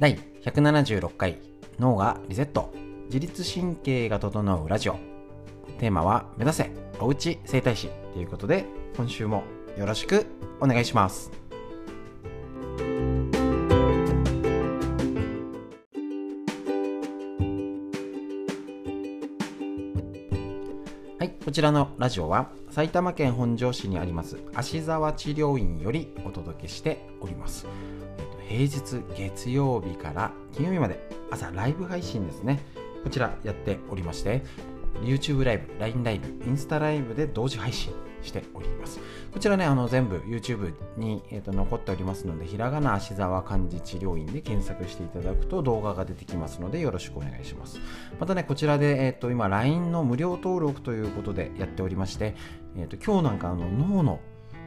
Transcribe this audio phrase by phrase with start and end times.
[0.00, 1.38] 第176回
[1.78, 2.72] 脳がリセット。
[3.06, 4.98] 自律神経が整うラジオ。
[5.78, 7.88] テーマは目指せおうち整体師。
[8.12, 8.64] ということで
[8.96, 9.44] 今週も
[9.78, 10.26] よろしく
[10.60, 11.30] お願いします。
[21.18, 27.66] はいこちらのラジオは埼玉県本庄市にあります芦沢治療院よりお届けしております。
[28.48, 32.60] 平日月曜日から金曜日まで朝ライブ配信ですね
[33.02, 34.42] こちらやっておりまして
[35.02, 39.00] YouTube ライブ、LINE ライブ、インスタライブで同時配信しております。
[39.32, 47.80] こちらね、あの全部 YouTube に、えーと、残っておりますので、ひらがな芦沢漢字治療院で検索していただくと動画が出てきますので、よろしくお願いします。
[48.18, 52.34] またね、こちらで、えーと、今 LINE の無料登録ということでやっておりまして、
[52.76, 54.20] えーと、今日なんかあの脳の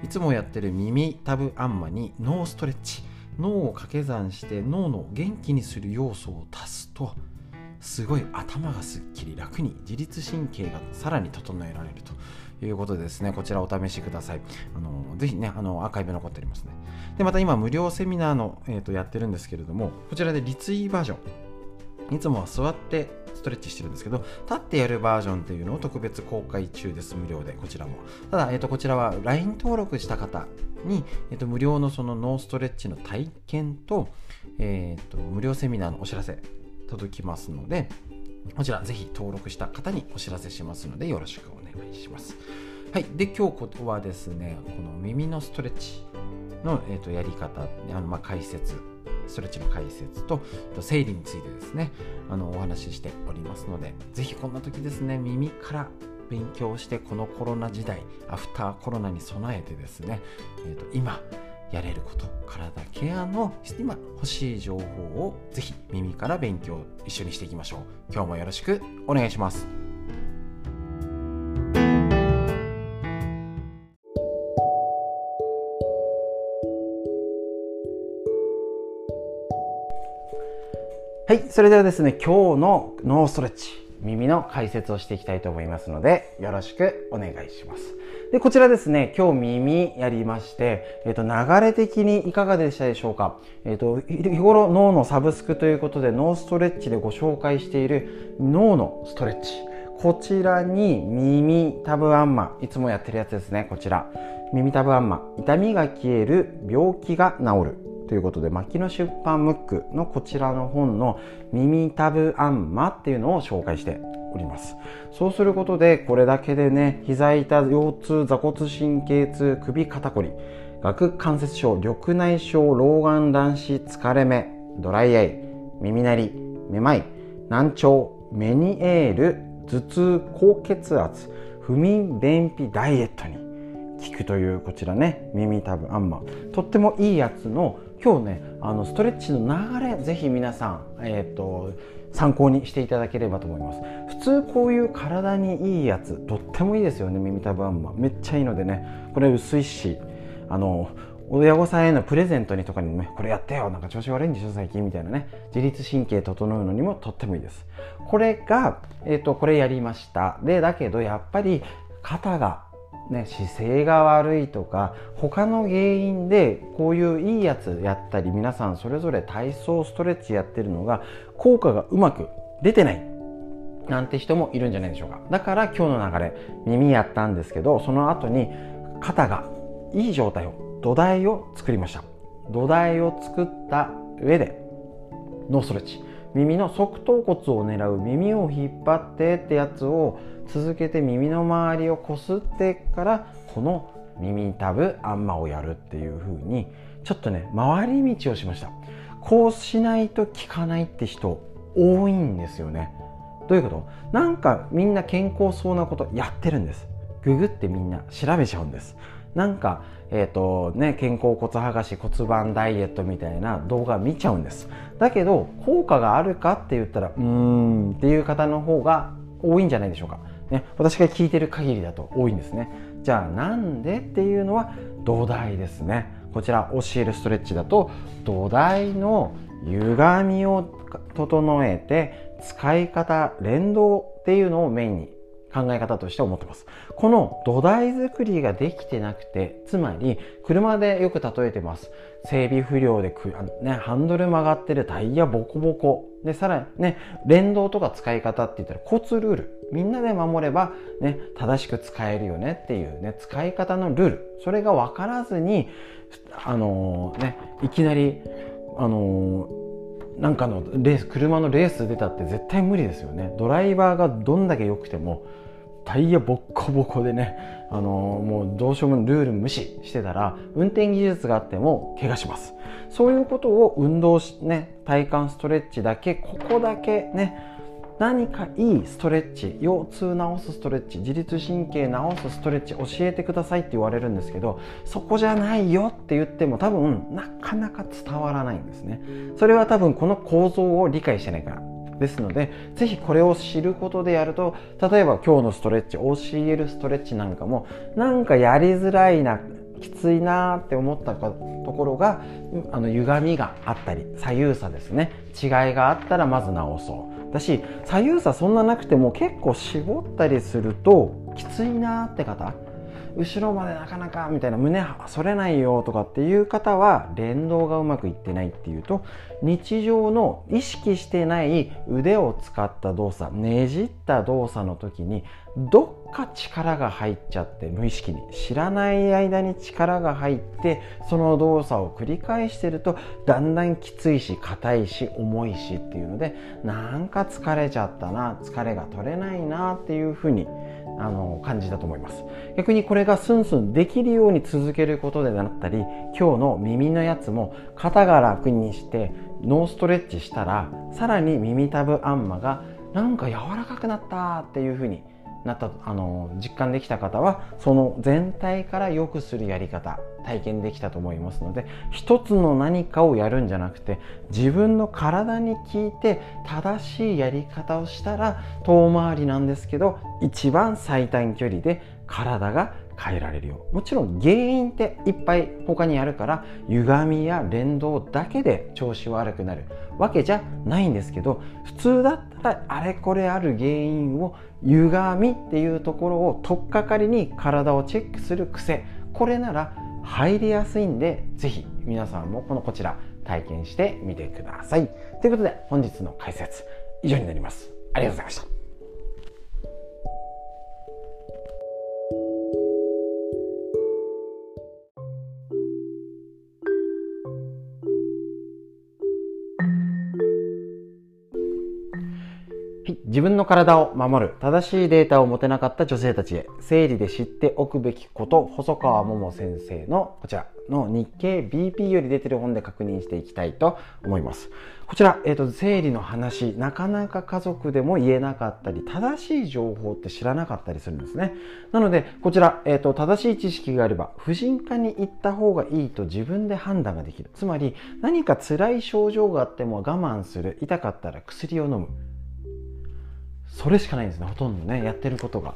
[0.03, 3.01] いつもやってる耳タブアンマに脳ストレッチ、
[3.39, 7.15] 脳を掛け算して脳の元気にする要素を足すと
[7.79, 14.41] すごい頭がすっきり楽に自律神経がさらに整えられるということでですね、こちらお試しください。
[14.75, 16.71] あのぜひね、あのアーカイブ残っておりますね。
[17.17, 21.15] で、また今無料セミナーの、えーと、やってるんですけれども、こちらで立位バージョ
[22.11, 22.15] ン。
[22.15, 23.09] いつもは座って
[23.47, 24.17] トレッチしてるんですけど、
[24.49, 27.95] 立ってやるバージョンっていうのを特別公開中です、無料で、こちらも。
[28.29, 30.47] ただ、えーと、こちらは LINE 登録した方
[30.85, 34.09] に、えーと、無料のそのノーストレッチの体験と、
[34.59, 36.41] えーと無料セミナーのお知らせ
[36.87, 37.89] 届きますので、
[38.55, 42.35] こちらぜひ登録した方にお知らせしますのでよろしくお願いします。
[42.93, 43.05] はい。
[43.15, 46.03] で、今日はですね、この耳のストレッチ
[46.63, 48.75] の、えーと、やり方、あのまあ、解説、
[49.27, 50.41] ストレッチの解説と、
[50.81, 51.91] 生理についてですね、
[52.29, 55.87] あのお話ししておりますので、ぜひこんな時ですね、耳から
[56.29, 60.19] 勉強して、このコロナ時代、アフターコロナに備えてですね、
[60.65, 61.21] えーと今、
[61.71, 68.13] やれること体ケアの今欲しい情報をぜひ耳から勉強一緒にしていきましょう。
[68.13, 69.86] 今日もよろしくお願いします。
[81.27, 83.67] はいそれではですね今日のノーストレッチ
[83.99, 87.81] 耳の解説をしていきたいと思いますのでよろしくお願いします
[88.31, 93.39] で、こちらですね、今日耳やりまして、えっ、ー、と、流れ的にいかがでしたでしょうか？
[93.63, 99.53] えっ、ー、と、日頃脳のサブスクということで、脳ストレッチでご紹介している脳のストレッチ。
[99.99, 104.11] こちらに耳タブアンマ、いつもやってるやつですね、こちら。
[104.53, 107.86] 耳タブアンマ、痛みが消える、病気が治る。
[108.07, 111.19] ということで、牧野出版ムックのこちらの本の
[111.51, 113.99] 耳タブアンマっていうのを紹介して
[114.33, 114.75] おります。
[115.11, 120.31] そうすることで、これだけでね、膝痛、腰痛、座骨神経痛、首肩こり、
[120.81, 125.39] 顎関節症、緑内障、老眼乱視、疲れ目、ドライアイ、
[125.81, 126.31] 耳鳴り、
[126.69, 127.03] めまい、
[127.49, 131.29] 難聴、メニエール、頭痛、高血圧、
[131.61, 133.37] 不眠、便秘、ダイエットに
[134.11, 136.21] 効くというこちらね、耳たぶあんま。
[136.53, 141.73] とってもいいやつの今日ね、あのストレッチの流れ、ぜひ皆さん、え、ー、と、
[142.13, 144.15] 参考にしていただければと思います。
[144.15, 147.91] 普通こういう体にいいやつとってもいいですよね耳たぶあんま。
[147.97, 149.97] めっちゃいいのでねこれ薄いし
[150.47, 150.89] あの
[151.29, 157.65] 親御さんへのプレゼントにとかにもねこれやってよなんか調子悪いんでしょ最近みたいなね自律神経整うのにもとってもいいです。
[158.07, 160.39] これが、えっ、ー、とこれやりました。
[160.43, 161.61] でだけどやっぱり
[162.01, 162.66] 肩が
[163.09, 171.01] ね、姿勢が悪いとか他の原因でこういういいやつやったり皆さんそれぞれ体操ストレッチやってるのが
[171.37, 172.27] 効果がうまく
[172.61, 173.01] 出てない
[173.87, 175.21] なんて人もいるんじゃないでしょうか。
[175.31, 176.33] だから今日の流れ
[176.65, 178.49] 耳やったんですけどその後に
[178.99, 179.49] 肩が
[179.93, 182.03] いい状態を土台を作りました。
[182.51, 183.91] 土台を作った
[184.21, 184.61] 上で
[185.49, 186.06] ノーストレッチ。
[186.37, 196.67] 耳の側頭骨を狙う耳を引っ張ってってやつを続けて耳の周りをこすってからこの耳たぶあんまをやるっていう風に
[197.03, 198.69] ちょっとね回り道をしました。
[199.19, 201.41] こうしないと効かないって人
[201.75, 202.93] 多いんですよね。
[203.49, 203.87] どういうこと？
[204.11, 206.87] なんかみんな健康そうなことやってるんです。
[207.23, 208.95] ググってみんな調べちゃうんです。
[209.35, 214.69] なんか、え、ー、とね、肩甲骨剥がし骨盤ダイエットみたいな動画見ちゃうんです。
[214.99, 220.19] だけど効果があるかって言ったらうーんっていう方の方が多いんじゃないでしょうか。
[220.49, 222.71] ね、私が聞いてる限りだと多いんですね。
[223.03, 226.13] じゃあなんでっていうのは土台ですね。
[226.33, 227.89] こちら教えるストレッチだと
[228.23, 229.35] 土台の
[229.65, 230.69] 歪みを
[231.15, 235.09] 整えて使い方連動っていうのをメインに
[235.63, 236.65] 考え方として思ってます。
[236.95, 241.91] この土台作りができてなくてつまり車でよく例えてます。
[242.25, 246.09] 整備不良でく、ね、ハンドル曲がってるタイヤボコボコ。
[246.23, 249.53] でさらにね連動とか使い方って言ったら交通ルール。
[249.71, 250.71] みんなで守れば
[251.01, 252.59] ね正しく使えるよね。
[252.63, 254.39] っていうね使い方のルール。
[254.43, 255.69] それが分からずに
[256.45, 258.21] あのー、ねいきなり
[258.77, 259.67] あのー
[260.17, 263.35] なんかのレース車のレース出たって絶対無理ですよね。
[263.37, 265.27] ドライバーがどんだけ良くても
[265.87, 272.53] タイヤボッコボコでね、あのもうどうしようもルール無視してたら運転技術があっても怪我します。
[272.89, 277.41] そういうことを運動しね体幹ストレッチだけここだけね
[277.99, 289.01] 何かいいストレッチ腰痛治すストレッチ自律神経治すストレッチ教えてくださいって言われるんですけどそこじゃないよって言っても多分なかなか伝わらないんですね。
[289.37, 291.76] それは多分この構造を理解してないから。
[291.99, 299.39] ですのでぜひこれを知ることでやると例えば今日のストレッチ OCL ストレッチなんかもなんかやりづらいな
[299.81, 302.21] きついなって思ったところが
[302.71, 305.11] あの歪みがあったり左右差ですね。
[305.41, 307.33] 違いがあったらまず直そう。
[307.33, 312.53] だし左右差そんななくても結構絞ったりするときついなって方
[313.17, 319.03] 後ろまでなかなかみたいな胸反れないよとかっていう方は連動がうまくいってないっていうと
[319.41, 325.23] 日常の意識してない腕を使った動作ねじった動作の時に
[325.57, 340.47] どっか力が入っちゃって無意識に知らない間に力が入ってその動作を繰り返してるとだんだんきついし硬いし重いしっていうのでなんか疲れちゃったな疲れが取れないなっていうふうに
[340.99, 342.23] あの感じだと思います。
[342.55, 345.79] 逆にこれがスンスンできるように続けることでなったり
[346.17, 349.11] 今日の耳のやつも肩が楽にして
[349.41, 352.63] ノーストレッチしたらさらに耳たぶあんまが
[352.93, 355.03] なんか柔らかくなったっていう風に
[355.47, 363.97] なったあの実感できた方はその全体から良くするやり方体験できたと思いますので一つの何かをやるんじゃなくて
[364.29, 373.65] 自分の体に聞いて正しいやり方をしたら遠回りなんですけど一番最短距離で体が変えられるよ。
[373.71, 379.65] もちろん原因っていっぱい他にあるから歪みや連動だけで調子悪くなる。
[379.97, 388.85] わけじゃないんですけど普通だったらあれこれある原因を歪みっていうところを取っかかりに体をチェックする癖。
[389.13, 389.73] これなら
[390.03, 394.87] 入りやすいんで是非皆さんもこのこちら体験してみてください。
[395.21, 396.63] ということで本日の解説
[397.03, 397.71] 以上になります。
[397.93, 398.56] ありがとうございました。
[413.05, 424.49] 自分の体を守る正しいデータを持てなかった女性たちへ生理で知っておくべきこと細川桃先生のこちらの日経 BP より出てる本で確認していきたいと思います。
[424.85, 431.33] こちら、えーと、生理の話なかなか家族でも言えなかったり正しい情報って知らなかったりするんですね。
[431.73, 437.29] なのでこちら、えーと正しい知識があれば婦人科に行った方がいいと自分で判断ができる。
[437.33, 441.87] つまり何か辛い症状があっても我慢する痛かったら薬を飲む
[443.57, 445.55] それしかないんですねほとんどねやってることが。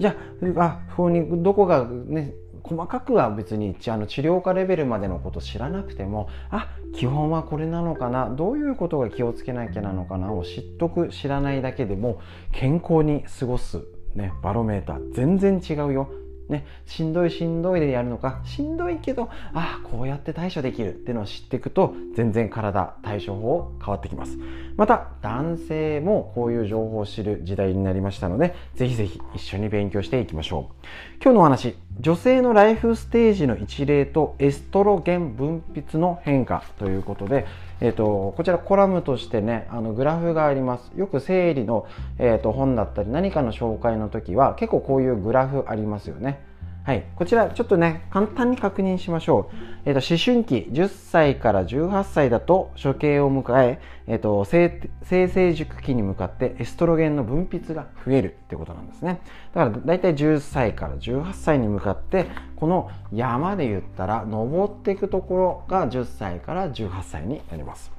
[0.00, 0.16] じゃ
[0.56, 2.32] ああ不にどこがね
[2.62, 12.20] 細かくは別にあの治療科レベルまでのこと知らなくてもあ基本はこれなのかなどういうことが気をつけなきゃなのかなを知っとく知らないだけでも
[12.52, 13.82] 健康に過ごす、
[14.14, 16.10] ね、バロメーター全然違うよ。
[16.52, 24.38] ね、しんどいしんどいでやるのかしんどいけどああこうやって対処できるっていうのを知っていくと全然体対処法変わってきます。
[24.76, 30.86] また男性もこういう情報を知る時代になりましたのでぜひぜひ一緒に勉強していきましょう。
[31.22, 37.46] 今日のお話女性のライフステージの一例とエストロゲン分泌の変化ということで
[37.84, 40.92] えーと、こちらコラムとしてねあのグラフがあります。
[40.96, 41.84] よく生理の、
[42.18, 46.51] えーと本だったり何かの紹介の時は結構こういうグラフありますよね。
[46.84, 54.80] はい、こちらちょっとね簡単に確認しましょう、えーと、思春期10歳から18歳だと処刑を迎ええーと、生
[55.28, 59.20] 成熟期に向かってエストロゲンの分泌が増えるってことなんですね。
[59.54, 67.92] だからだいたい10歳から18歳に向かってこの山で言ったら登っていくところが10歳から18歳になります。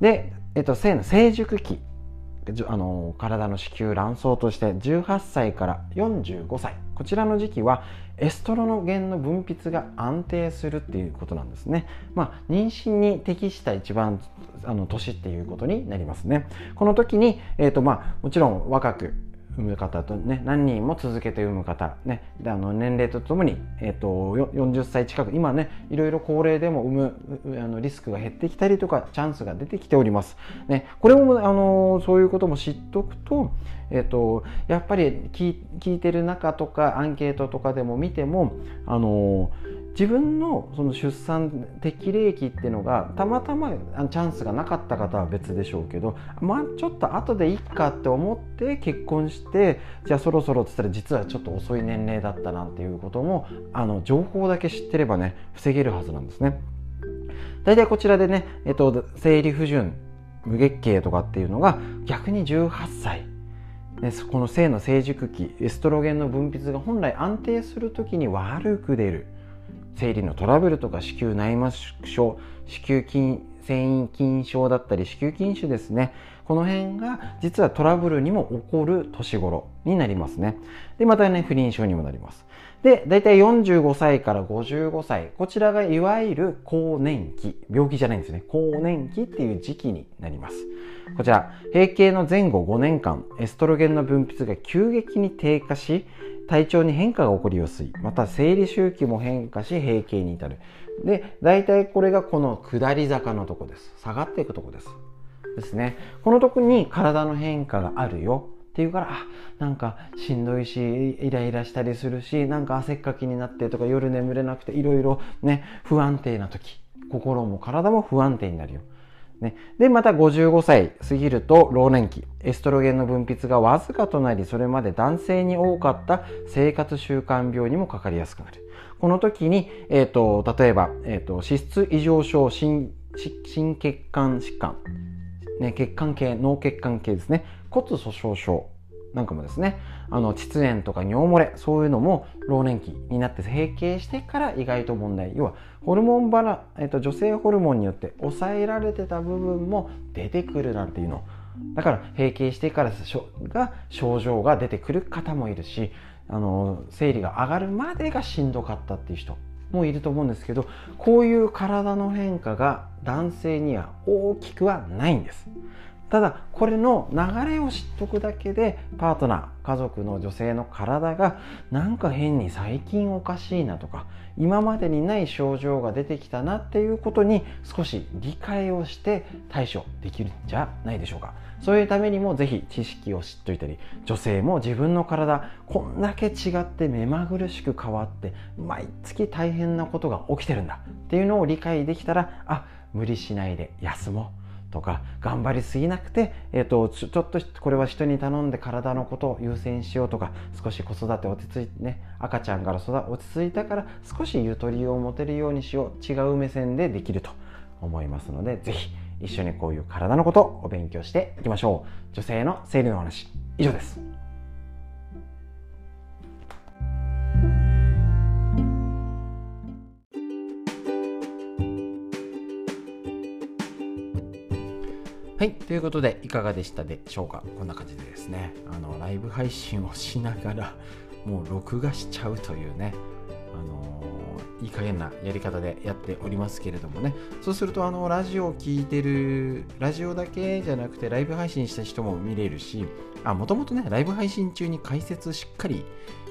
[0.00, 1.78] で、えーと、性の成熟期。
[2.68, 7.82] あの体の子宮卵巣として18歳から45歳こちらの時期は
[8.18, 11.86] エストロのゲンの分泌が安定するっていうことなんですね。
[12.14, 14.22] まあ、妊娠に適した一番
[14.64, 16.48] あの年っていうことになりますね。
[16.74, 19.14] この時に、えーとまあ、もちろん若く
[19.56, 30.36] 産む方とね何人も続けて産む方ねであの年齢とともに、えーと、40歳近く今ねいろいろ高齢でも産むあのリスクが減ってきたりとかチャンスが出てきております。
[30.68, 33.50] ね、これもあのそういうことも知っておくと,、
[33.90, 35.56] えーと、やっぱり聞
[35.94, 38.52] いてる中とかアンケートとかでも見ても
[38.86, 39.50] あの
[39.98, 56.60] 自分のその出産適齢期っていうのがたまたまチャンスがなかった方は別でしょうけどまあちょっと後でいいかって思って結婚してじゃあそろそろっつったら実はちょっと遅い年齢だったなんていうこともあの情報だけ知ってればね防げるはずなんですね。
[57.64, 59.94] 大体こちらでね、えっと、生理不順
[60.44, 62.70] 無月経とかっていうのが逆に18
[63.02, 63.26] 歳
[64.30, 69.26] この性の成熟期エストロゲンの分泌が本来安定する時に悪く出る
[69.96, 76.12] 生理のトラブルとか子宮内膜症子宮筋繊維筋症だったり子宮筋腫ですね。
[76.44, 80.56] この辺が実はトラブルにも起こる年頃になりますね。
[80.98, 82.46] でまたね不妊症にもなります。
[82.82, 85.32] で大体45歳から55歳。
[85.36, 87.60] こちらがいわゆる更年期。
[87.68, 88.44] 病気じゃないんですね。
[88.46, 90.56] 更年期っていう時期になります。
[91.16, 96.04] こちら閉経の前後5年間エストロゲンの分泌が急激に低下し
[96.48, 97.92] 体調に変化が起こりやすい。
[98.02, 100.58] また生理周期も変化し閉経に至る。
[101.04, 103.94] で大体これがこの下り坂のとこです。
[104.02, 104.88] 下がっていくとこです。
[105.56, 105.96] ですね。
[106.22, 108.48] このとこに体の変化があるよ。
[108.70, 109.26] っていうからあ
[109.58, 116.78] なんかしんどいしイライラしたりするしなんか汗っかきになってとか夜眠れなくていろいろね不安定な時。
[117.10, 118.80] 心も体も不安定になるよ。
[119.40, 122.24] ね、でまた55歳過ぎると老年期。
[122.40, 128.62] エストロゲンの分泌がわずかとなりそれまで男性に多かった生活習慣病にもかかりやすくなる。
[128.98, 134.76] この時に、えーと、例えば、えーと、脂質異常症心心血管疾患、
[135.60, 137.44] ね、血管系脳血管系ですね。
[137.70, 138.75] 骨粗しょう症。
[139.16, 139.80] なんかもですね
[140.10, 151.24] あの膣炎とか尿漏れそういうのも老年期になって閉経してから意外と問題要はホルモンバラ、えっと、女性ホルモンによって抑えられてた部分も出てくるなんていうの。
[151.74, 152.92] だから閉経してから
[153.48, 155.90] が症状が出てくる方もいるし
[156.28, 159.38] あの生理が上がるまでがしんどかったっていう人
[159.72, 160.66] もいると思うんですけど
[160.98, 165.48] こういう体の変化が男性には大きくはないんです。
[166.10, 174.06] ただこれの流れを知っとくだけでパートナー家族の女性の体がなんか変に最近おかしいなとか
[174.38, 181.34] 今までにない症状が出てきたなっていうことに少し理解をして対処できるんじゃないでしょうか。
[181.60, 194.45] そういうためにもぜひ知識を知っといたり女性も自分の体こんだけ違って目まぐるしく変わって毎月大変なことが起きてるんだっていうのを理解できたらあ無理しないで休もう。
[194.70, 200.32] とか頑張りすぎなくて、えーと、ちょっとこれは人に頼んで体のことを優先しようとか
[200.62, 203.86] 少し子育て落ち着いてね赤ちゃんから育落ち着いたから
[204.18, 207.30] 少しゆとりを持てるようにしよう違う目線でできると
[207.80, 212.14] 思いますので是非一緒にこういう体のことをお勉強していきましょう。
[212.14, 214.15] 女性の生理の話以上です。
[225.38, 225.52] はい。
[225.52, 227.42] ということで、いかがでしたでしょうか？
[227.58, 230.74] こんな感じでですね、あの、ライブ配信をしながら、
[231.26, 232.94] もう録画しちゃうというね、
[233.54, 242.86] あのー、いい加減なやり方でやっておりますけれどもね、そうすると、あの、ラジオを聴いてる、ラジオだけじゃなくて、ライブ配信した人も見れるし、
[243.22, 245.84] あ、もともとね、ライブ配信中に解説しっかり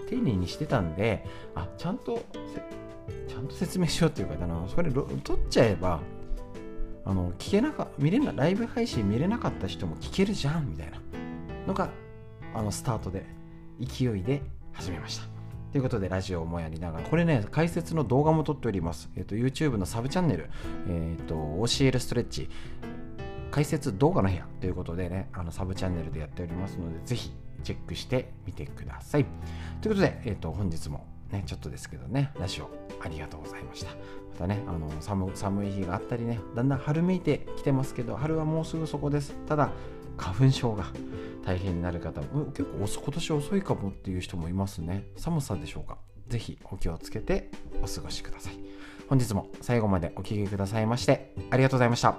[0.10, 2.24] 丁寧にしてたんで、あ、ちゃんと、
[3.28, 6.00] ちゃんと説明しようっていうか、あの、それ、撮っちゃえば、
[7.06, 11.00] あの聞けなか見れなライブ配信見れなかった人も聞けるじゃんみたいな
[11.68, 11.90] のが
[12.54, 13.26] あのスタートで
[13.80, 14.42] 勢いで
[14.74, 15.26] 始めました。
[15.72, 17.08] ということでラジオもやりながら。
[17.08, 20.50] これね解説の動画も撮っております、えーと、YouTube のサブチャンネル、
[20.88, 22.50] えーと、OCL ストレッチ。
[23.52, 27.32] 解説動画の部屋ということでねあのサブチャンネルでやっておりますのでぜひ
[27.64, 29.26] チェックしてみてください。
[29.82, 32.70] ということで、えーと本日もね、ちょっとですけどね、ラジオ
[33.04, 33.92] ありがとうございました。
[33.92, 33.96] ま
[34.39, 39.36] たね、あの寒寒い日があったりね、だんだん春めいてきてますけど、春はもうすぐそこです。
[39.48, 39.72] ただ、
[40.18, 40.86] 花粉症が
[41.46, 45.06] 大変になる方も、結構今年遅いかもっていう人もいますね。
[45.18, 45.98] 寒さでしょうか。
[46.27, 47.51] ぜひお気をつけて
[47.84, 48.54] お過ごしください。
[49.08, 52.18] 本日も最後までお聴きくださいまして、ありがとうございました。